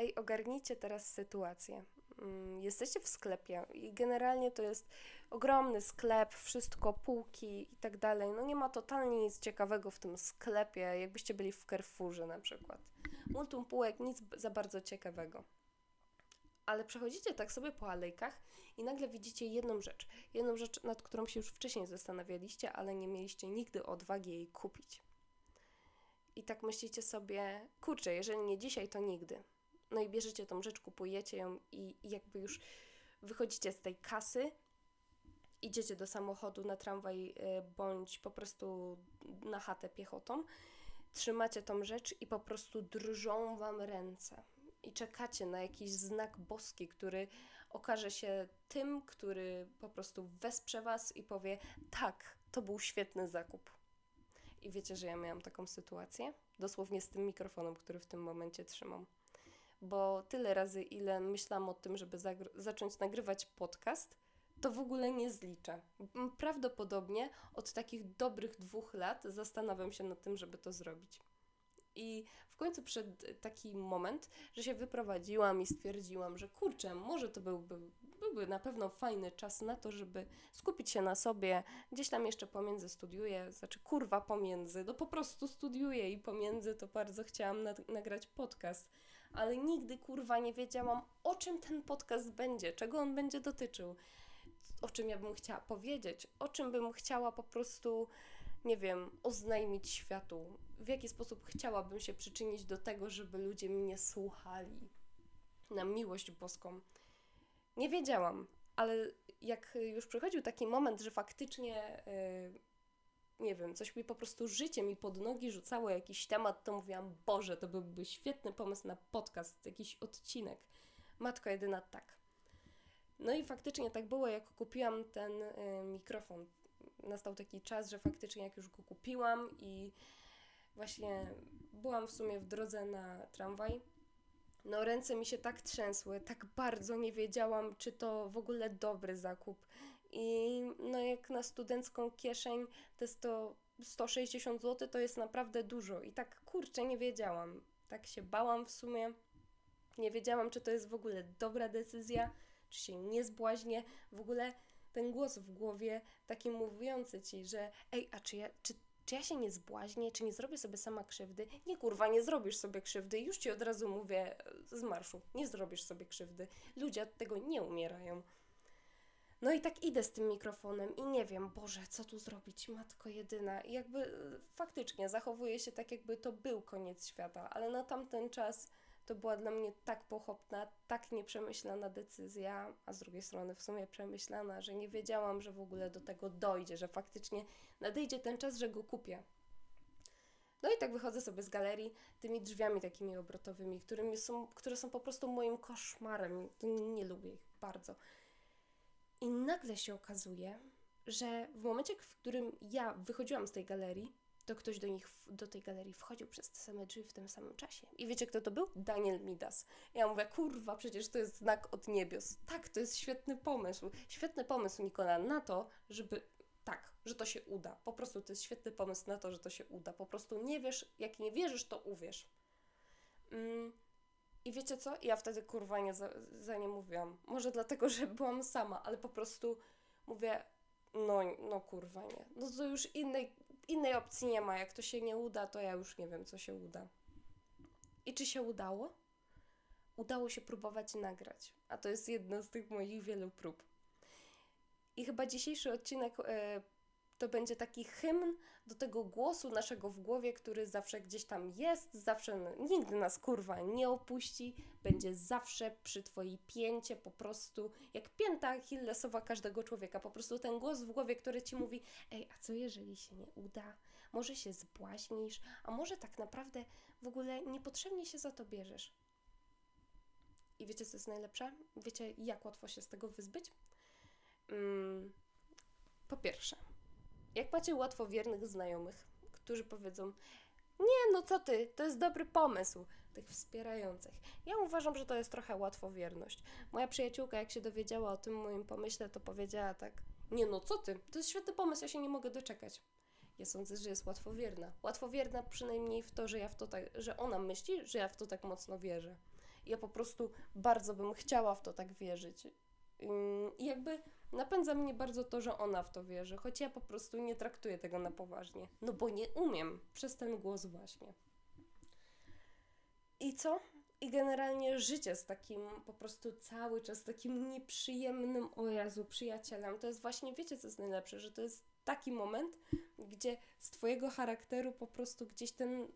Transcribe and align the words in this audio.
ej, 0.00 0.14
ogarnijcie 0.14 0.76
teraz 0.76 1.12
sytuację. 1.12 1.84
Mm, 2.22 2.62
jesteście 2.62 3.00
w 3.00 3.08
sklepie 3.08 3.66
i 3.72 3.92
generalnie 3.92 4.50
to 4.50 4.62
jest 4.62 4.88
ogromny 5.30 5.80
sklep, 5.80 6.34
wszystko, 6.34 6.92
półki 6.92 7.72
i 7.72 7.76
tak 7.76 7.96
dalej. 7.96 8.28
No 8.28 8.42
nie 8.42 8.56
ma 8.56 8.68
totalnie 8.68 9.20
nic 9.20 9.38
ciekawego 9.38 9.90
w 9.90 9.98
tym 9.98 10.18
sklepie, 10.18 10.80
jakbyście 10.80 11.34
byli 11.34 11.52
w 11.52 11.64
Carrefourze 11.64 12.26
na 12.26 12.40
przykład. 12.40 12.80
Multum 13.26 13.64
półek, 13.64 14.00
nic 14.00 14.22
za 14.36 14.50
bardzo 14.50 14.80
ciekawego. 14.80 15.44
Ale 16.66 16.84
przechodzicie 16.84 17.34
tak 17.34 17.52
sobie 17.52 17.72
po 17.72 17.90
alejkach 17.90 18.40
i 18.76 18.84
nagle 18.84 19.08
widzicie 19.08 19.46
jedną 19.46 19.80
rzecz. 19.80 20.08
Jedną 20.34 20.56
rzecz, 20.56 20.82
nad 20.82 21.02
którą 21.02 21.26
się 21.26 21.40
już 21.40 21.48
wcześniej 21.48 21.86
zastanawialiście, 21.86 22.72
ale 22.72 22.94
nie 22.94 23.08
mieliście 23.08 23.46
nigdy 23.46 23.86
odwagi 23.86 24.30
jej 24.30 24.46
kupić. 24.46 25.02
I 26.36 26.42
tak 26.44 26.62
myślicie 26.62 27.02
sobie, 27.02 27.68
kurczę, 27.80 28.14
jeżeli 28.14 28.40
nie 28.40 28.58
dzisiaj, 28.58 28.88
to 28.88 28.98
nigdy. 28.98 29.42
No 29.90 30.00
i 30.00 30.08
bierzecie 30.08 30.46
tą 30.46 30.62
rzecz, 30.62 30.80
kupujecie 30.80 31.36
ją 31.36 31.58
i, 31.72 31.96
jakby 32.02 32.38
już 32.38 32.60
wychodzicie 33.22 33.72
z 33.72 33.80
tej 33.80 33.96
kasy, 33.96 34.52
idziecie 35.62 35.96
do 35.96 36.06
samochodu 36.06 36.64
na 36.64 36.76
tramwaj 36.76 37.28
y, 37.28 37.34
bądź 37.76 38.18
po 38.18 38.30
prostu 38.30 38.96
na 39.42 39.60
chatę 39.60 39.88
piechotą, 39.88 40.44
trzymacie 41.12 41.62
tą 41.62 41.84
rzecz 41.84 42.14
i 42.20 42.26
po 42.26 42.40
prostu 42.40 42.82
drżą 42.82 43.56
wam 43.56 43.80
ręce. 43.80 44.42
I 44.82 44.92
czekacie 44.92 45.46
na 45.46 45.62
jakiś 45.62 45.90
znak 45.90 46.38
boski, 46.38 46.88
który 46.88 47.28
okaże 47.70 48.10
się 48.10 48.48
tym, 48.68 49.02
który 49.02 49.68
po 49.78 49.88
prostu 49.88 50.28
wesprze 50.40 50.82
was 50.82 51.16
i 51.16 51.22
powie: 51.22 51.58
Tak, 51.90 52.24
to 52.52 52.62
był 52.62 52.80
świetny 52.80 53.28
zakup. 53.28 53.70
I 54.62 54.70
wiecie, 54.70 54.96
że 54.96 55.06
ja 55.06 55.16
miałam 55.16 55.40
taką 55.40 55.66
sytuację, 55.66 56.32
dosłownie 56.58 57.00
z 57.00 57.08
tym 57.08 57.26
mikrofonem, 57.26 57.74
który 57.74 58.00
w 58.00 58.06
tym 58.06 58.22
momencie 58.22 58.64
trzymam 58.64 59.06
bo 59.82 60.22
tyle 60.22 60.54
razy, 60.54 60.82
ile 60.82 61.20
myślałam 61.20 61.68
o 61.68 61.74
tym, 61.74 61.96
żeby 61.96 62.18
zacząć 62.54 62.98
nagrywać 62.98 63.46
podcast, 63.46 64.16
to 64.60 64.70
w 64.70 64.78
ogóle 64.78 65.12
nie 65.12 65.30
zliczę. 65.30 65.80
Prawdopodobnie 66.38 67.30
od 67.54 67.72
takich 67.72 68.16
dobrych 68.16 68.60
dwóch 68.60 68.94
lat 68.94 69.24
zastanawiam 69.24 69.92
się 69.92 70.04
nad 70.04 70.22
tym, 70.22 70.36
żeby 70.36 70.58
to 70.58 70.72
zrobić. 70.72 71.20
I 71.94 72.24
w 72.48 72.56
końcu 72.56 72.82
przyszedł 72.82 73.12
taki 73.40 73.74
moment, 73.74 74.28
że 74.52 74.62
się 74.62 74.74
wyprowadziłam 74.74 75.60
i 75.60 75.66
stwierdziłam, 75.66 76.38
że 76.38 76.48
kurczę, 76.48 76.94
może 76.94 77.28
to 77.28 77.40
byłby, 77.40 77.78
byłby 78.20 78.46
na 78.46 78.58
pewno 78.58 78.88
fajny 78.88 79.32
czas 79.32 79.60
na 79.60 79.76
to, 79.76 79.92
żeby 79.92 80.26
skupić 80.52 80.90
się 80.90 81.02
na 81.02 81.14
sobie. 81.14 81.62
Gdzieś 81.92 82.08
tam 82.08 82.26
jeszcze 82.26 82.46
pomiędzy 82.46 82.88
studiuję, 82.88 83.52
znaczy 83.52 83.80
kurwa 83.80 84.20
pomiędzy, 84.20 84.84
no 84.84 84.94
po 84.94 85.06
prostu 85.06 85.48
studiuję 85.48 86.10
i 86.10 86.18
pomiędzy 86.18 86.74
to 86.74 86.86
bardzo 86.86 87.24
chciałam 87.24 87.58
nagrać 87.88 88.26
podcast 88.26 88.92
ale 89.34 89.56
nigdy 89.58 89.98
kurwa 89.98 90.38
nie 90.38 90.52
wiedziałam, 90.52 91.02
o 91.24 91.34
czym 91.34 91.58
ten 91.58 91.82
podcast 91.82 92.32
będzie, 92.32 92.72
czego 92.72 92.98
on 92.98 93.14
będzie 93.14 93.40
dotyczył, 93.40 93.96
o 94.82 94.90
czym 94.90 95.08
ja 95.08 95.18
bym 95.18 95.34
chciała 95.34 95.60
powiedzieć, 95.60 96.26
o 96.38 96.48
czym 96.48 96.72
bym 96.72 96.92
chciała 96.92 97.32
po 97.32 97.42
prostu, 97.42 98.08
nie 98.64 98.76
wiem, 98.76 99.10
oznajmić 99.22 99.90
światu, 99.90 100.58
w 100.80 100.88
jaki 100.88 101.08
sposób 101.08 101.44
chciałabym 101.44 102.00
się 102.00 102.14
przyczynić 102.14 102.64
do 102.64 102.78
tego, 102.78 103.10
żeby 103.10 103.38
ludzie 103.38 103.68
mnie 103.68 103.98
słuchali 103.98 104.88
na 105.70 105.84
miłość 105.84 106.30
boską. 106.30 106.80
Nie 107.76 107.88
wiedziałam, 107.88 108.46
ale 108.76 109.10
jak 109.42 109.78
już 109.94 110.06
przychodził 110.06 110.42
taki 110.42 110.66
moment, 110.66 111.00
że 111.00 111.10
faktycznie. 111.10 112.02
Yy, 112.06 112.69
nie 113.40 113.54
wiem, 113.54 113.74
coś 113.74 113.96
mi 113.96 114.04
po 114.04 114.14
prostu 114.14 114.48
życie 114.48 114.82
mi 114.82 114.96
pod 114.96 115.16
nogi 115.16 115.52
rzucało 115.52 115.90
jakiś 115.90 116.26
temat, 116.26 116.64
to 116.64 116.72
mówiłam, 116.72 117.16
Boże, 117.26 117.56
to 117.56 117.68
byłby 117.68 118.04
świetny 118.04 118.52
pomysł 118.52 118.88
na 118.88 118.96
podcast, 118.96 119.66
jakiś 119.66 119.96
odcinek. 119.96 120.58
Matko 121.18 121.50
jedyna 121.50 121.80
tak. 121.80 122.04
No 123.18 123.34
i 123.34 123.44
faktycznie 123.44 123.90
tak 123.90 124.08
było, 124.08 124.26
jak 124.28 124.50
kupiłam 124.50 125.04
ten 125.04 125.42
y, 125.42 125.84
mikrofon. 125.84 126.46
Nastał 127.02 127.34
taki 127.34 127.60
czas, 127.60 127.90
że 127.90 127.98
faktycznie 127.98 128.42
jak 128.42 128.56
już 128.56 128.68
go 128.68 128.82
kupiłam 128.82 129.50
i 129.58 129.92
właśnie 130.74 131.34
byłam 131.72 132.08
w 132.08 132.10
sumie 132.10 132.40
w 132.40 132.46
drodze 132.46 132.84
na 132.84 133.26
tramwaj, 133.26 133.82
no 134.64 134.84
ręce 134.84 135.16
mi 135.16 135.26
się 135.26 135.38
tak 135.38 135.62
trzęsły, 135.62 136.20
tak 136.20 136.44
bardzo 136.44 136.96
nie 136.96 137.12
wiedziałam, 137.12 137.76
czy 137.76 137.92
to 137.92 138.28
w 138.28 138.36
ogóle 138.36 138.70
dobry 138.70 139.16
zakup. 139.16 139.64
I 140.12 140.62
no 140.78 140.98
jak 140.98 141.30
na 141.30 141.42
studencką 141.42 142.10
kieszeń 142.10 142.66
to 142.96 143.04
jest 143.04 143.20
to 143.20 143.56
160 143.82 144.62
zł, 144.62 144.88
to 144.88 144.98
jest 144.98 145.16
naprawdę 145.16 145.64
dużo. 145.64 146.00
I 146.00 146.12
tak 146.12 146.40
kurczę, 146.44 146.84
nie 146.84 146.98
wiedziałam. 146.98 147.60
Tak 147.88 148.06
się 148.06 148.22
bałam 148.22 148.66
w 148.66 148.70
sumie. 148.70 149.12
Nie 149.98 150.10
wiedziałam, 150.10 150.50
czy 150.50 150.60
to 150.60 150.70
jest 150.70 150.88
w 150.88 150.94
ogóle 150.94 151.24
dobra 151.38 151.68
decyzja, 151.68 152.30
czy 152.70 152.80
się 152.80 152.98
nie 152.98 153.24
zbłaźnię. 153.24 153.84
W 154.12 154.20
ogóle 154.20 154.52
ten 154.92 155.12
głos 155.12 155.38
w 155.38 155.52
głowie 155.52 156.00
taki 156.26 156.50
mówiący 156.50 157.20
ci, 157.22 157.46
że 157.46 157.70
ej, 157.92 158.08
a 158.12 158.20
czy 158.20 158.36
ja, 158.36 158.50
czy, 158.62 158.74
czy 159.06 159.14
ja 159.14 159.22
się 159.22 159.36
nie 159.36 159.50
zbłaźnię, 159.50 160.12
czy 160.12 160.24
nie 160.24 160.32
zrobię 160.32 160.58
sobie 160.58 160.76
sama 160.76 161.04
krzywdy? 161.04 161.46
Nie 161.66 161.76
kurwa, 161.76 162.08
nie 162.08 162.22
zrobisz 162.22 162.56
sobie 162.56 162.82
krzywdy. 162.82 163.20
Już 163.20 163.38
ci 163.38 163.50
od 163.50 163.62
razu 163.62 163.88
mówię 163.88 164.36
z 164.72 164.82
marszu, 164.82 165.20
nie 165.34 165.46
zrobisz 165.46 165.82
sobie 165.82 166.06
krzywdy. 166.06 166.48
Ludzie 166.76 167.02
od 167.02 167.16
tego 167.16 167.38
nie 167.38 167.62
umierają. 167.62 168.22
No 169.42 169.52
i 169.52 169.60
tak 169.60 169.84
idę 169.84 170.02
z 170.02 170.12
tym 170.12 170.28
mikrofonem 170.28 170.96
i 170.96 171.02
nie 171.02 171.24
wiem, 171.24 171.48
Boże, 171.48 171.80
co 171.90 172.04
tu 172.04 172.18
zrobić, 172.18 172.68
matko 172.68 173.08
jedyna. 173.08 173.60
I 173.60 173.72
jakby 173.72 173.98
y, 173.98 174.40
faktycznie 174.54 175.08
zachowuję 175.08 175.58
się 175.58 175.72
tak, 175.72 175.92
jakby 175.92 176.16
to 176.16 176.32
był 176.32 176.62
koniec 176.62 177.06
świata, 177.06 177.50
ale 177.50 177.70
na 177.70 177.84
tamten 177.84 178.30
czas 178.30 178.68
to 179.06 179.14
była 179.14 179.36
dla 179.36 179.50
mnie 179.50 179.72
tak 179.84 180.04
pochopna, 180.04 180.68
tak 180.86 181.12
nieprzemyślana 181.12 181.90
decyzja, 181.90 182.74
a 182.86 182.92
z 182.92 182.98
drugiej 182.98 183.22
strony 183.22 183.54
w 183.54 183.62
sumie 183.62 183.86
przemyślana, 183.86 184.60
że 184.60 184.74
nie 184.74 184.88
wiedziałam, 184.88 185.40
że 185.40 185.52
w 185.52 185.60
ogóle 185.60 185.90
do 185.90 186.00
tego 186.00 186.30
dojdzie, 186.30 186.76
że 186.76 186.88
faktycznie 186.88 187.44
nadejdzie 187.80 188.18
ten 188.18 188.38
czas, 188.38 188.56
że 188.56 188.68
go 188.68 188.84
kupię. 188.84 189.22
No 190.62 190.70
i 190.76 190.78
tak 190.78 190.92
wychodzę 190.92 191.20
sobie 191.20 191.42
z 191.42 191.48
galerii 191.48 191.94
tymi 192.20 192.40
drzwiami 192.40 192.80
takimi 192.80 193.16
obrotowymi, 193.16 193.80
którymi 193.80 194.16
są, 194.16 194.46
które 194.46 194.76
są 194.76 194.90
po 194.90 195.00
prostu 195.00 195.28
moim 195.28 195.58
koszmarem. 195.58 196.48
Nie 196.94 197.04
lubię 197.04 197.32
ich 197.32 197.48
bardzo. 197.60 197.94
I 199.20 199.28
nagle 199.28 199.76
się 199.76 199.94
okazuje, 199.94 200.58
że 201.06 201.48
w 201.54 201.62
momencie, 201.62 201.94
w 201.96 202.16
którym 202.16 202.56
ja 202.60 202.94
wychodziłam 202.94 203.46
z 203.46 203.52
tej 203.52 203.64
galerii, 203.64 204.12
to 204.46 204.54
ktoś 204.54 204.78
do 204.78 204.88
nich, 204.88 205.10
do 205.26 205.48
tej 205.48 205.62
galerii 205.62 205.94
wchodził 205.94 206.26
przez 206.26 206.50
te 206.50 206.58
same 206.58 206.86
drzwi 206.86 207.04
w 207.04 207.12
tym 207.12 207.28
samym 207.28 207.56
czasie. 207.56 207.86
I 207.98 208.06
wiecie, 208.06 208.26
kto 208.26 208.40
to 208.40 208.50
był? 208.50 208.66
Daniel 208.76 209.20
Midas. 209.20 209.66
Ja 209.94 210.08
mówię, 210.08 210.26
kurwa, 210.26 210.76
przecież 210.76 211.08
to 211.08 211.18
jest 211.18 211.36
znak 211.36 211.74
od 211.74 211.88
niebios. 211.88 212.36
Tak, 212.46 212.68
to 212.68 212.80
jest 212.80 212.96
świetny 212.96 213.36
pomysł. 213.36 213.90
Świetny 214.08 214.44
pomysł, 214.44 214.82
Nikola, 214.82 215.18
na 215.18 215.40
to, 215.40 215.68
żeby 215.90 216.22
tak, 216.64 216.92
że 217.04 217.14
to 217.14 217.24
się 217.24 217.42
uda. 217.42 217.80
Po 217.84 217.92
prostu 217.92 218.22
to 218.22 218.32
jest 218.32 218.42
świetny 218.42 218.72
pomysł 218.72 219.04
na 219.06 219.18
to, 219.18 219.30
że 219.30 219.38
to 219.38 219.50
się 219.50 219.66
uda. 219.66 219.92
Po 219.92 220.06
prostu 220.06 220.42
nie 220.42 220.60
wiesz, 220.60 220.92
jak 220.98 221.18
nie 221.18 221.32
wierzysz, 221.32 221.64
to 221.64 221.78
uwierz. 221.78 222.28
Mm, 223.32 223.72
i 224.44 224.52
wiecie 224.52 224.78
co? 224.78 224.94
Ja 225.02 225.16
wtedy 225.16 225.42
kurwa 225.42 225.78
nie 225.78 225.94
za, 225.94 226.10
za 226.38 226.56
nie 226.56 226.68
mówiłam. 226.68 227.18
Może 227.26 227.50
dlatego, 227.50 227.88
że 227.88 228.06
byłam 228.06 228.42
sama, 228.42 228.82
ale 228.82 228.98
po 228.98 229.08
prostu 229.08 229.58
mówię, 230.06 230.44
no, 230.94 231.20
no 231.50 231.60
kurwa 231.60 232.02
nie. 232.02 232.24
No 232.36 232.50
to 232.56 232.64
już 232.64 232.94
innej, 232.94 233.36
innej 233.68 233.94
opcji 233.94 234.28
nie 234.28 234.40
ma. 234.40 234.58
Jak 234.58 234.72
to 234.72 234.82
się 234.82 235.00
nie 235.00 235.16
uda, 235.16 235.46
to 235.46 235.60
ja 235.60 235.72
już 235.72 235.98
nie 235.98 236.08
wiem, 236.08 236.24
co 236.24 236.38
się 236.38 236.54
uda. 236.54 236.88
I 238.06 238.14
czy 238.14 238.26
się 238.26 238.42
udało? 238.42 238.94
Udało 239.96 240.28
się 240.28 240.40
próbować 240.40 240.94
nagrać. 240.94 241.54
A 241.68 241.78
to 241.78 241.88
jest 241.88 242.08
jedna 242.08 242.42
z 242.42 242.50
tych 242.50 242.70
moich 242.70 243.02
wielu 243.02 243.30
prób. 243.30 243.62
I 244.96 245.04
chyba 245.04 245.26
dzisiejszy 245.26 245.72
odcinek 245.72 246.14
e, 246.24 246.62
to 247.20 247.28
będzie 247.28 247.56
taki 247.56 247.84
hymn 247.84 248.36
do 248.66 248.74
tego 248.74 249.04
głosu 249.04 249.50
naszego 249.50 249.90
w 249.90 250.00
głowie, 250.00 250.32
który 250.32 250.66
zawsze 250.66 251.00
gdzieś 251.00 251.24
tam 251.24 251.50
jest, 251.50 251.94
zawsze 251.94 252.54
nigdy 252.58 252.94
nas 252.94 253.18
kurwa 253.18 253.60
nie 253.60 253.88
opuści, 253.88 254.54
będzie 254.82 255.14
zawsze 255.14 255.76
przy 255.84 256.02
Twojej 256.02 256.38
pięcie, 256.46 256.96
po 256.96 257.10
prostu 257.10 257.70
jak 257.94 258.08
pięta 258.08 258.48
Achillesowa 258.48 259.20
każdego 259.20 259.62
człowieka, 259.62 260.00
po 260.00 260.10
prostu 260.10 260.38
ten 260.38 260.58
głos 260.58 260.82
w 260.82 260.92
głowie, 260.92 261.16
który 261.16 261.42
Ci 261.42 261.56
mówi, 261.56 261.82
ej, 262.10 262.28
a 262.34 262.38
co 262.42 262.52
jeżeli 262.52 262.96
się 262.96 263.16
nie 263.16 263.26
uda? 263.34 263.76
Może 264.12 264.36
się 264.36 264.52
zbłaźnisz, 264.52 265.40
a 265.64 265.70
może 265.70 265.96
tak 265.96 266.18
naprawdę 266.18 266.64
w 267.02 267.06
ogóle 267.06 267.42
niepotrzebnie 267.42 268.06
się 268.06 268.18
za 268.18 268.30
to 268.30 268.44
bierzesz. 268.44 268.94
I 270.58 270.66
wiecie, 270.66 270.84
co 270.84 270.96
jest 270.96 271.08
najlepsze? 271.08 271.52
Wiecie, 271.76 272.14
jak 272.18 272.44
łatwo 272.44 272.68
się 272.68 272.82
z 272.82 272.88
tego 272.88 273.08
wyzbyć? 273.08 273.52
Mm, 274.48 275.12
po 276.08 276.16
pierwsze, 276.16 276.56
jak 277.34 277.52
macie 277.52 277.74
łatwowiernych 277.74 278.48
znajomych, 278.48 279.06
którzy 279.32 279.64
powiedzą: 279.64 280.12
Nie, 280.80 281.12
no 281.12 281.22
co 281.22 281.40
ty, 281.40 281.72
to 281.76 281.84
jest 281.84 281.98
dobry 281.98 282.26
pomysł, 282.26 282.86
tych 283.14 283.28
wspierających. 283.28 284.14
Ja 284.46 284.58
uważam, 284.58 284.96
że 284.96 285.06
to 285.06 285.14
jest 285.14 285.30
trochę 285.30 285.56
łatwowierność. 285.56 286.42
Moja 286.72 286.88
przyjaciółka, 286.88 287.38
jak 287.38 287.50
się 287.50 287.60
dowiedziała 287.60 288.12
o 288.12 288.16
tym 288.16 288.34
moim 288.34 288.64
pomyśle, 288.64 289.08
to 289.08 289.20
powiedziała 289.20 289.74
tak: 289.74 290.02
Nie, 290.30 290.46
no 290.46 290.60
co 290.60 290.78
ty, 290.78 290.98
to 291.12 291.18
jest 291.18 291.28
świetny 291.28 291.52
pomysł, 291.52 291.82
ja 291.82 291.88
się 291.88 291.98
nie 291.98 292.08
mogę 292.08 292.30
doczekać. 292.30 292.82
Ja 293.38 293.46
sądzę, 293.46 293.76
że 293.76 293.90
jest 293.90 294.06
łatwowierna. 294.06 294.72
Łatwowierna 294.82 295.42
przynajmniej 295.42 296.02
w 296.02 296.12
to, 296.12 296.28
że 296.28 296.38
ja 296.38 296.48
w 296.48 296.54
to 296.54 296.66
tak, 296.66 296.84
że 296.94 297.16
ona 297.16 297.38
myśli, 297.38 297.86
że 297.86 297.98
ja 297.98 298.08
w 298.08 298.16
to 298.16 298.26
tak 298.26 298.44
mocno 298.44 298.78
wierzę. 298.78 299.16
Ja 299.66 299.78
po 299.78 299.88
prostu 299.88 300.30
bardzo 300.54 300.94
bym 300.94 301.14
chciała 301.14 301.54
w 301.54 301.62
to 301.62 301.72
tak 301.72 301.92
wierzyć. 301.92 302.46
I 303.58 303.66
jakby 303.66 304.02
napędza 304.32 304.74
mnie 304.74 304.94
bardzo 304.94 305.24
to, 305.24 305.40
że 305.40 305.58
ona 305.58 305.82
w 305.82 305.92
to 305.92 306.04
wierzy, 306.04 306.36
choć 306.36 306.60
ja 306.60 306.70
po 306.70 306.80
prostu 306.80 307.18
nie 307.18 307.36
traktuję 307.36 307.78
tego 307.78 307.98
na 307.98 308.10
poważnie. 308.10 308.68
No 308.82 308.92
bo 308.92 309.08
nie 309.08 309.28
umiem 309.28 309.80
przez 309.92 310.16
ten 310.16 310.38
głos 310.38 310.66
właśnie. 310.66 311.14
I 313.20 313.34
co? 313.34 313.60
I 314.00 314.10
generalnie 314.10 314.80
życie 314.80 315.16
z 315.16 315.24
takim 315.24 315.60
po 315.86 315.92
prostu 315.92 316.32
cały 316.32 316.80
czas 316.80 317.02
takim 317.02 317.48
nieprzyjemnym, 317.48 318.48
o 318.56 318.68
Jezu, 318.68 319.04
przyjacielem. 319.04 319.78
To 319.78 319.86
jest 319.86 320.02
właśnie, 320.02 320.34
wiecie 320.34 320.58
co 320.58 320.66
jest 320.66 320.78
najlepsze, 320.78 321.20
że 321.20 321.32
to 321.32 321.42
jest 321.42 321.64
taki 321.84 322.12
moment, 322.12 322.58
gdzie 322.98 323.36
z 323.60 323.70
Twojego 323.70 324.10
charakteru 324.10 324.72
po 324.72 324.86
prostu 324.86 325.26
gdzieś 325.26 325.52
ten 325.52 325.88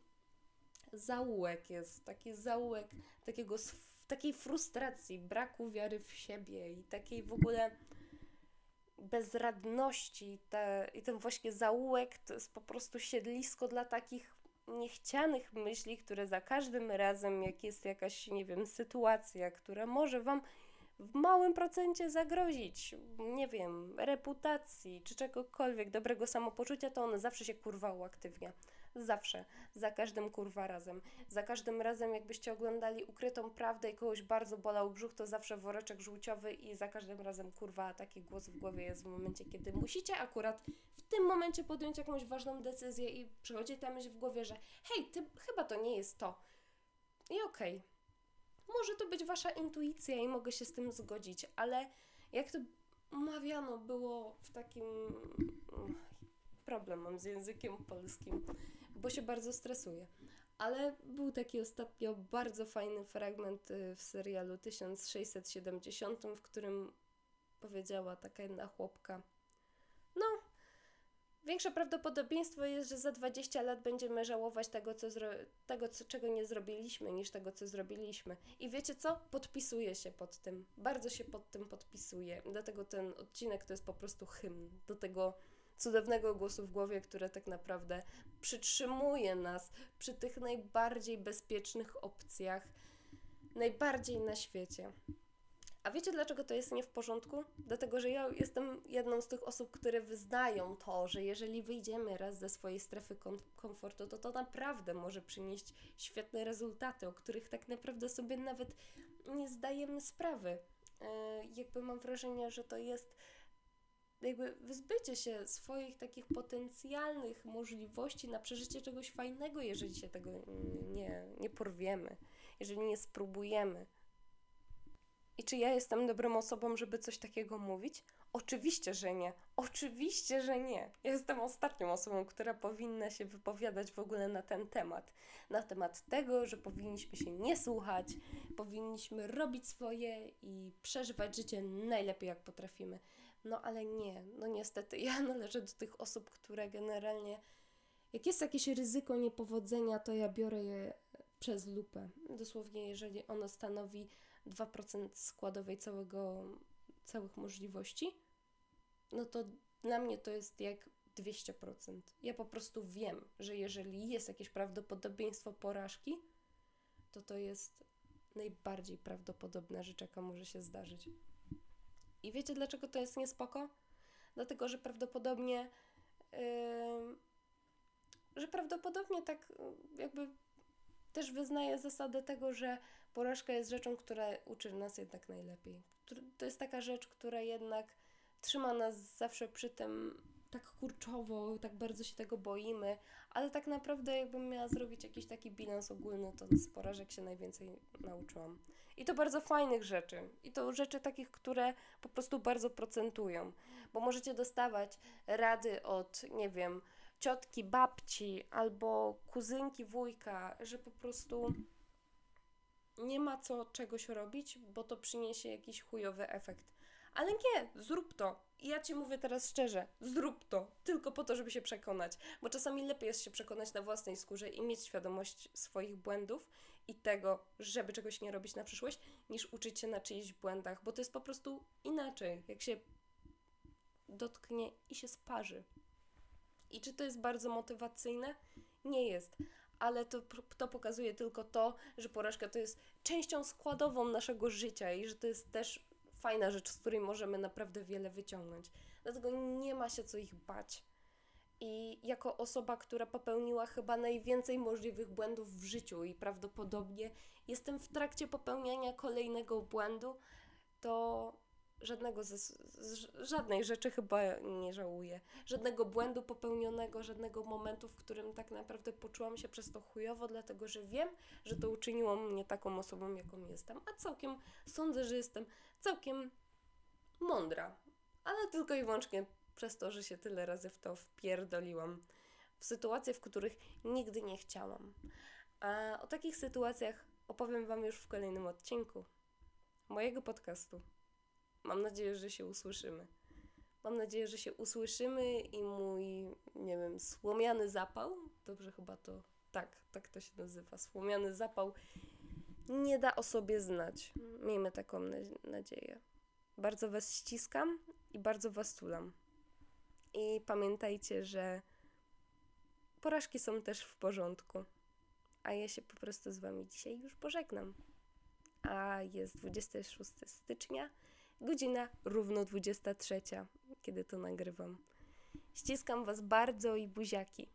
zaułek 0.93 1.71
jest, 1.71 2.05
taki 2.05 2.35
zaułek 2.35 2.87
takiego, 3.25 3.57
takiej 4.07 4.33
frustracji, 4.33 5.19
braku 5.19 5.71
wiary 5.71 6.01
w 6.01 6.13
siebie 6.13 6.73
i 6.73 6.85
takiej 6.85 7.23
w 7.23 7.33
ogóle 7.33 7.71
bezradności 9.05 10.39
te, 10.51 10.91
i 10.95 11.03
ten 11.03 11.19
właśnie 11.19 11.53
zaułek 11.53 12.19
to 12.19 12.35
jest 12.35 12.55
po 12.55 12.61
prostu 12.61 13.01
siedlisko 13.01 13.69
dla 13.69 13.85
takich 13.85 14.37
niechcianych 14.69 15.53
myśli, 15.53 15.99
które 15.99 16.27
za 16.27 16.41
każdym 16.41 16.91
razem, 16.91 17.43
jak 17.43 17.65
jest 17.65 17.85
jakaś, 17.85 18.29
nie 18.29 18.45
wiem, 18.45 18.67
sytuacja, 18.67 19.51
która 19.51 19.87
może 19.87 20.21
Wam 20.21 20.43
w 20.99 21.15
małym 21.15 21.55
procencie 21.55 22.11
zagrozić, 22.11 22.95
nie 23.19 23.49
wiem, 23.49 23.95
reputacji 23.99 25.03
czy 25.05 25.15
czegokolwiek, 25.15 25.91
dobrego 25.91 26.27
samopoczucia, 26.27 26.91
to 26.91 27.05
one 27.05 27.19
zawsze 27.19 27.45
się 27.45 27.55
kurwa 27.55 27.93
uaktywnia. 27.93 28.53
Zawsze, 28.97 29.45
za 29.75 29.91
każdym 29.91 30.31
kurwa 30.31 30.67
razem. 30.67 31.01
Za 31.29 31.43
każdym 31.43 31.83
razem, 31.83 32.15
jakbyście 32.15 32.53
oglądali 32.53 33.05
ukrytą 33.05 33.51
prawdę 33.51 33.91
i 33.91 33.95
kogoś 33.95 34.23
bardzo 34.23 34.59
bolał 34.59 34.91
brzuch, 34.91 35.15
to 35.15 35.27
zawsze 35.27 35.57
woreczek 35.57 36.01
żółciowy 36.01 36.53
i 36.53 36.77
za 36.77 36.89
każdym 36.89 37.21
razem 37.21 37.53
kurwa 37.53 37.95
taki 37.95 38.23
głos 38.23 38.49
w 38.49 38.59
głowie 38.59 38.85
jest 38.85 39.03
w 39.03 39.07
momencie, 39.07 39.45
kiedy 39.45 39.73
musicie 39.73 40.17
akurat 40.17 40.65
w 40.97 41.03
tym 41.03 41.25
momencie 41.25 41.65
podjąć 41.65 41.99
jakąś 41.99 42.25
ważną 42.25 42.63
decyzję 42.63 43.09
i 43.09 43.29
przychodzi 43.43 43.79
ta 43.79 43.91
myśl 43.91 44.11
w 44.11 44.19
głowie, 44.19 44.45
że 44.45 44.55
hej, 44.85 45.07
ty 45.07 45.27
chyba 45.39 45.65
to 45.65 45.83
nie 45.83 45.97
jest 45.97 46.19
to. 46.19 46.39
I 47.31 47.35
okej. 47.43 47.77
Okay. 47.77 47.95
Może 48.79 48.95
to 48.95 49.09
być 49.09 49.25
wasza 49.25 49.51
intuicja 49.51 50.15
i 50.15 50.29
mogę 50.29 50.53
się 50.53 50.65
z 50.65 50.75
tym 50.75 50.93
zgodzić, 50.93 51.47
ale 51.57 51.91
jak 52.33 52.51
to 52.51 52.59
mawiano 53.11 53.79
było 53.79 54.37
w 54.41 54.51
takim 54.51 54.85
problem 56.65 57.01
mam 57.01 57.19
z 57.19 57.25
językiem 57.25 57.77
polskim 57.77 58.47
bo 58.95 59.11
się 59.11 59.23
bardzo 59.23 59.53
stresuję. 59.53 60.07
Ale 60.59 60.97
był 61.05 61.33
taki 61.33 61.61
ostatnio 61.61 62.15
bardzo 62.15 62.67
fajny 62.67 63.05
fragment 63.05 63.71
y, 63.71 63.95
w 63.97 64.01
serialu 64.01 64.59
1670, 64.59 66.23
w 66.37 66.43
którym 66.43 66.93
powiedziała 67.61 68.17
taka 68.17 68.43
jedna 68.43 68.67
chłopka: 68.67 69.23
No, 70.17 70.27
większe 71.45 71.71
prawdopodobieństwo 71.71 72.65
jest, 72.65 72.91
że 72.91 72.99
za 72.99 73.13
20 73.13 73.63
lat 73.63 73.83
będziemy 73.83 74.25
żałować 74.25 74.69
tego, 74.69 74.95
co 74.95 75.07
tego 75.67 75.89
co, 75.89 76.05
czego 76.05 76.29
nie 76.29 76.47
zrobiliśmy, 76.47 77.13
niż 77.13 77.31
tego, 77.31 77.53
co 77.53 77.69
zrobiliśmy. 77.69 78.37
I 78.59 78.71
wiecie 78.71 78.95
co? 78.95 79.21
Podpisuję 79.31 79.95
się 79.95 80.13
pod 80.13 80.39
tym. 80.39 80.67
Bardzo 80.77 81.11
się 81.11 81.25
pod 81.25 81.51
tym 81.51 81.69
podpisuję. 81.69 82.43
Dlatego 82.53 82.85
ten 82.85 83.13
odcinek 83.17 83.65
to 83.65 83.73
jest 83.73 83.87
po 83.87 83.95
prostu 83.95 84.27
hymn 84.27 84.71
do 84.87 84.97
tego 84.97 85.35
cudownego 85.77 86.35
głosu 86.35 86.67
w 86.67 86.73
głowie, 86.73 87.01
które 87.01 87.31
tak 87.31 87.47
naprawdę 87.47 88.03
przytrzymuje 88.41 89.35
nas 89.37 89.71
przy 89.99 90.15
tych 90.15 90.37
najbardziej 90.37 91.19
bezpiecznych 91.19 92.05
opcjach, 92.05 92.69
najbardziej 93.55 94.21
na 94.21 94.37
świecie. 94.37 94.93
A 95.85 95.91
wiecie, 95.91 96.13
dlaczego 96.13 96.45
to 96.45 96.55
jest 96.55 96.73
nie 96.73 96.83
w 96.83 96.89
porządku? 96.89 97.45
Dlatego, 97.59 98.01
że 98.01 98.11
ja 98.11 98.29
jestem 98.29 98.83
jedną 98.87 99.21
z 99.21 99.29
tych 99.29 99.49
osób, 99.49 99.71
które 99.71 100.01
wyznają 100.01 100.77
to, 100.77 101.09
że 101.09 101.23
jeżeli 101.23 101.63
wyjdziemy 101.63 102.17
raz 102.17 102.39
ze 102.39 102.49
swojej 102.49 102.81
strefy 102.81 103.17
komfortu, 103.57 104.07
to 104.07 104.19
to 104.19 104.33
naprawdę 104.33 104.95
może 104.95 105.23
przynieść 105.23 105.75
świetne 105.97 106.45
rezultaty, 106.45 107.09
o 107.09 107.13
których 107.13 107.49
tak 107.49 107.69
naprawdę 107.69 108.09
sobie 108.09 108.37
nawet 108.37 108.77
nie 109.27 109.49
zdajemy 109.49 110.01
sprawy. 110.01 110.59
Yy, 111.01 111.07
jakby 111.57 111.83
mam 111.83 111.99
wrażenie, 111.99 112.51
że 112.51 112.65
to 112.65 112.77
jest 112.77 113.15
jakby 114.23 114.55
wyzbycie 114.55 115.17
się 115.17 115.47
swoich 115.47 115.99
takich 115.99 116.27
potencjalnych 116.27 117.45
możliwości 117.45 118.29
na 118.29 118.39
przeżycie 118.39 118.83
czegoś 118.83 119.11
fajnego, 119.11 119.61
jeżeli 119.61 119.95
się 119.95 120.09
tego 120.09 120.31
nie, 120.89 121.25
nie 121.41 121.51
porwiemy, 121.51 122.17
jeżeli 122.61 122.81
nie 122.81 122.97
spróbujemy. 122.97 123.87
I 125.39 125.45
czy 125.45 125.57
ja 125.57 125.75
jestem 125.75 126.07
dobrą 126.07 126.37
osobą, 126.37 126.77
żeby 126.77 126.99
coś 126.99 127.19
takiego 127.19 127.59
mówić? 127.59 128.05
Oczywiście, 128.33 128.95
że 128.95 129.15
nie. 129.15 129.33
Oczywiście, 129.57 130.43
że 130.43 130.61
nie. 130.61 130.91
Ja 131.05 131.13
jestem 131.13 131.41
ostatnią 131.41 131.93
osobą, 131.93 132.25
która 132.25 132.55
powinna 132.55 133.11
się 133.11 133.25
wypowiadać 133.25 133.93
w 133.93 133.99
ogóle 133.99 134.29
na 134.29 134.43
ten 134.43 134.69
temat. 134.69 135.13
Na 135.51 135.63
temat 135.63 136.05
tego, 136.07 136.47
że 136.47 136.57
powinniśmy 136.57 137.19
się 137.19 137.33
nie 137.33 137.57
słuchać, 137.57 138.07
powinniśmy 138.57 139.27
robić 139.27 139.69
swoje 139.69 140.29
i 140.43 140.73
przeżywać 140.83 141.37
życie 141.37 141.63
najlepiej, 141.63 142.29
jak 142.29 142.45
potrafimy. 142.45 142.99
No 143.45 143.63
ale 143.63 143.85
nie, 143.85 144.25
no 144.39 144.47
niestety 144.47 144.99
ja 145.09 145.21
należę 145.21 145.63
do 145.63 145.73
tych 145.73 146.01
osób, 146.01 146.31
które 146.31 146.71
generalnie, 146.71 147.41
jak 148.13 148.27
jest 148.27 148.41
jakieś 148.41 148.69
ryzyko 148.69 149.17
niepowodzenia, 149.17 149.99
to 149.99 150.15
ja 150.15 150.29
biorę 150.29 150.65
je 150.65 150.95
przez 151.41 151.67
lupę. 151.67 152.11
Dosłownie, 152.31 152.89
jeżeli 152.89 153.27
ono 153.27 153.49
stanowi 153.49 154.09
2% 154.47 155.09
składowej 155.13 155.79
całego, 155.79 156.45
całych 157.05 157.37
możliwości, 157.37 158.19
no 159.13 159.25
to 159.25 159.45
dla 159.83 159.99
mnie 159.99 160.19
to 160.19 160.31
jest 160.31 160.61
jak 160.61 160.91
200%. 161.17 162.01
Ja 162.23 162.35
po 162.35 162.45
prostu 162.45 162.85
wiem, 162.85 163.25
że 163.39 163.57
jeżeli 163.57 164.09
jest 164.09 164.29
jakieś 164.29 164.51
prawdopodobieństwo 164.51 165.53
porażki, 165.53 166.17
to 167.11 167.23
to 167.23 167.39
jest 167.39 167.85
najbardziej 168.35 168.99
prawdopodobna 168.99 169.83
rzecz, 169.83 170.01
jaka 170.01 170.23
może 170.23 170.47
się 170.47 170.63
zdarzyć. 170.63 171.09
I 172.25 172.33
wiecie 172.33 172.55
dlaczego 172.55 172.89
to 172.89 172.99
jest 172.99 173.17
niespoko? 173.17 173.69
Dlatego, 174.35 174.69
że 174.69 174.79
prawdopodobnie 174.79 175.71
yy, 176.33 176.39
że 178.37 178.49
prawdopodobnie 178.49 179.23
tak 179.23 179.53
jakby 179.97 180.29
też 181.13 181.33
wyznaję 181.33 181.79
zasadę 181.79 182.23
tego, 182.23 182.53
że 182.53 182.79
porażka 183.15 183.53
jest 183.53 183.71
rzeczą, 183.71 183.97
która 183.97 184.27
uczy 184.45 184.73
nas 184.73 184.99
jednak 184.99 185.29
najlepiej. 185.29 185.83
To 186.39 186.45
jest 186.45 186.59
taka 186.59 186.81
rzecz, 186.81 187.09
która 187.09 187.41
jednak 187.41 187.87
trzyma 188.41 188.75
nas 188.75 188.95
zawsze 188.95 189.49
przy 189.49 189.71
tym 189.71 190.21
tak 190.51 190.65
kurczowo, 190.65 191.59
tak 191.59 191.75
bardzo 191.75 192.05
się 192.05 192.15
tego 192.15 192.39
boimy, 192.39 192.97
ale 193.31 193.51
tak 193.51 193.67
naprawdę 193.67 194.19
jakbym 194.19 194.49
miała 194.49 194.69
zrobić 194.69 195.05
jakiś 195.05 195.27
taki 195.27 195.51
bilans 195.51 195.91
ogólny, 195.91 196.33
to 196.39 196.47
z 196.51 196.69
porażek 196.69 197.13
się 197.13 197.23
najwięcej 197.23 197.69
nauczyłam. 198.01 198.59
I 198.97 199.05
to 199.05 199.15
bardzo 199.15 199.41
fajnych 199.41 199.85
rzeczy. 199.85 200.29
I 200.45 200.53
to 200.53 200.73
rzeczy 200.73 201.01
takich, 201.01 201.31
które 201.31 201.75
po 202.01 202.09
prostu 202.09 202.39
bardzo 202.39 202.71
procentują. 202.71 203.53
Bo 203.93 204.01
możecie 204.01 204.35
dostawać 204.35 204.99
rady 205.27 205.83
od, 205.83 206.23
nie 206.31 206.51
wiem, 206.51 206.81
ciotki, 207.21 207.65
babci 207.65 208.45
albo 208.51 209.19
kuzynki, 209.27 209.85
wujka, 209.85 210.57
że 210.61 210.79
po 210.79 210.91
prostu 210.91 211.53
nie 212.99 213.21
ma 213.21 213.39
co 213.39 213.65
czegoś 213.65 214.09
robić, 214.09 214.59
bo 214.59 214.85
to 214.85 214.97
przyniesie 214.97 215.49
jakiś 215.49 215.83
chujowy 215.83 216.29
efekt. 216.29 216.65
Ale 217.15 217.33
nie, 217.33 217.83
zrób 217.83 218.15
to. 218.15 218.41
I 218.59 218.69
ja 218.69 218.81
ci 218.81 218.95
mówię 218.95 219.19
teraz 219.19 219.51
szczerze, 219.51 219.87
zrób 220.01 220.45
to, 220.45 220.67
tylko 220.85 221.13
po 221.13 221.25
to, 221.25 221.37
żeby 221.37 221.51
się 221.51 221.63
przekonać. 221.63 222.13
Bo 222.43 222.49
czasami 222.49 222.87
lepiej 222.87 223.07
jest 223.07 223.23
się 223.23 223.31
przekonać 223.31 223.73
na 223.73 223.83
własnej 223.83 224.17
skórze 224.17 224.49
i 224.49 224.63
mieć 224.63 224.85
świadomość 224.87 225.49
swoich 225.55 225.97
błędów 225.97 226.47
i 226.89 226.95
tego, 226.95 227.45
żeby 227.59 227.93
czegoś 227.93 228.21
nie 228.21 228.31
robić 228.31 228.55
na 228.55 228.65
przyszłość, 228.65 228.99
niż 229.31 229.53
uczyć 229.53 229.81
się 229.81 229.89
na 229.89 230.01
czyichś 230.01 230.33
błędach, 230.33 230.85
bo 230.85 230.93
to 230.93 231.01
jest 231.01 231.13
po 231.13 231.21
prostu 231.21 231.65
inaczej, 231.85 232.43
jak 232.49 232.63
się 232.63 232.77
dotknie 234.09 234.73
i 234.91 234.95
się 234.95 235.09
sparzy. 235.09 235.65
I 236.71 236.81
czy 236.81 236.95
to 236.95 237.05
jest 237.05 237.21
bardzo 237.21 237.51
motywacyjne? 237.51 238.35
Nie 238.85 239.09
jest, 239.09 239.37
ale 239.79 240.07
to, 240.07 240.23
to 240.57 240.69
pokazuje 240.69 241.15
tylko 241.15 241.45
to, 241.45 241.77
że 241.99 242.09
porażka 242.09 242.49
to 242.49 242.59
jest 242.59 242.81
częścią 243.03 243.45
składową 243.45 244.05
naszego 244.05 244.51
życia 244.51 244.93
i 244.93 245.09
że 245.09 245.15
to 245.15 245.27
jest 245.27 245.53
też 245.53 245.87
fajna 246.13 246.51
rzecz, 246.51 246.69
z 246.69 246.79
której 246.79 247.01
możemy 247.01 247.39
naprawdę 247.39 247.85
wiele 247.85 248.11
wyciągnąć. 248.11 248.71
Dlatego 249.03 249.31
nie 249.31 249.75
ma 249.75 249.89
się 249.89 250.05
co 250.05 250.19
ich 250.19 250.35
bać. 250.35 250.83
I 251.67 251.99
jako 252.03 252.37
osoba, 252.37 252.77
która 252.77 253.07
popełniła 253.07 253.67
chyba 253.67 253.97
najwięcej 253.97 254.59
możliwych 254.59 255.11
błędów 255.11 255.51
w 255.51 255.65
życiu 255.65 256.05
i 256.05 256.15
prawdopodobnie 256.15 257.11
jestem 257.49 257.79
w 257.79 257.89
trakcie 257.89 258.29
popełniania 258.29 258.93
kolejnego 258.93 259.63
błędu, 259.63 260.17
to 260.81 261.33
żadnego 261.81 262.25
ze, 262.25 262.37
żadnej 263.15 263.65
rzeczy 263.65 263.91
chyba 263.91 264.21
nie 264.39 264.73
żałuję. 264.73 265.21
Żadnego 265.47 265.85
błędu 265.85 266.23
popełnionego, 266.23 267.03
żadnego 267.03 267.45
momentu, 267.45 267.89
w 267.89 267.97
którym 267.97 268.33
tak 268.33 268.51
naprawdę 268.51 268.93
poczułam 268.93 269.37
się 269.37 269.49
przez 269.49 269.73
to 269.73 269.81
chujowo, 269.81 270.29
dlatego 270.29 270.69
że 270.69 270.83
wiem, 270.83 271.09
że 271.45 271.57
to 271.57 271.71
uczyniło 271.71 272.17
mnie 272.17 272.45
taką 272.45 272.79
osobą, 272.79 273.15
jaką 273.15 273.47
jestem. 273.47 273.81
A 273.87 273.97
całkiem 273.97 274.37
sądzę, 274.67 275.05
że 275.05 275.17
jestem 275.17 275.47
całkiem 275.81 276.31
mądra. 277.21 277.77
Ale 278.25 278.49
tylko 278.53 278.75
i 278.75 278.85
wyłącznie 278.85 279.27
przez 279.57 279.77
to, 279.79 279.91
że 279.91 280.03
się 280.03 280.19
tyle 280.19 280.47
razy 280.47 280.71
w 280.71 280.79
to 280.79 280.97
wpierdoliłam. 280.97 282.03
W 282.59 282.65
sytuacje, 282.65 283.15
w 283.15 283.21
których 283.21 283.61
nigdy 283.85 284.23
nie 284.23 284.39
chciałam. 284.39 284.95
A 285.61 286.01
o 286.03 286.07
takich 286.07 286.37
sytuacjach 286.37 287.05
opowiem 287.29 287.67
Wam 287.67 287.85
już 287.85 287.97
w 287.97 288.07
kolejnym 288.07 288.47
odcinku 288.47 289.05
mojego 289.89 290.23
podcastu. 290.23 290.81
Mam 291.63 291.83
nadzieję, 291.83 292.15
że 292.17 292.31
się 292.31 292.47
usłyszymy. 292.47 293.07
Mam 293.85 293.97
nadzieję, 293.97 294.29
że 294.29 294.39
się 294.39 294.53
usłyszymy 294.53 295.41
i 295.41 295.65
mój, 295.65 296.35
nie 296.55 296.77
wiem, 296.79 297.01
słomiany 297.01 297.69
zapał, 297.69 298.17
dobrze 298.47 298.73
chyba 298.73 298.97
to, 298.97 299.23
tak, 299.53 299.77
tak 299.93 300.09
to 300.09 300.21
się 300.21 300.33
nazywa, 300.37 300.79
słomiany 300.79 301.35
zapał, 301.35 301.73
nie 302.69 302.99
da 302.99 303.17
o 303.17 303.23
sobie 303.23 303.61
znać. 303.61 304.13
Miejmy 304.41 304.73
taką 304.73 305.01
na- 305.01 305.17
nadzieję. 305.51 306.01
Bardzo 306.59 306.91
Was 306.91 307.15
ściskam 307.15 307.79
i 308.11 308.19
bardzo 308.19 308.51
Was 308.51 308.75
tulam. 308.75 309.13
I 310.15 310.41
pamiętajcie, 310.47 311.25
że 311.25 311.63
porażki 313.01 313.39
są 313.39 313.63
też 313.63 313.83
w 313.83 313.95
porządku. 313.95 314.65
A 315.43 315.53
ja 315.53 315.69
się 315.69 315.83
po 315.83 315.97
prostu 315.97 316.33
z 316.33 316.39
Wami 316.39 316.67
dzisiaj 316.67 316.99
już 316.99 317.15
pożegnam. 317.15 317.75
A 318.63 319.03
jest 319.03 319.37
26 319.37 320.11
stycznia, 320.27 320.91
godzina 321.41 321.89
równo 322.05 322.45
23, 322.45 323.23
kiedy 323.83 324.05
to 324.05 324.19
nagrywam. 324.19 324.79
Ściskam 325.55 326.05
Was 326.05 326.21
bardzo 326.21 326.77
i 326.77 326.89
buziaki. 326.89 327.49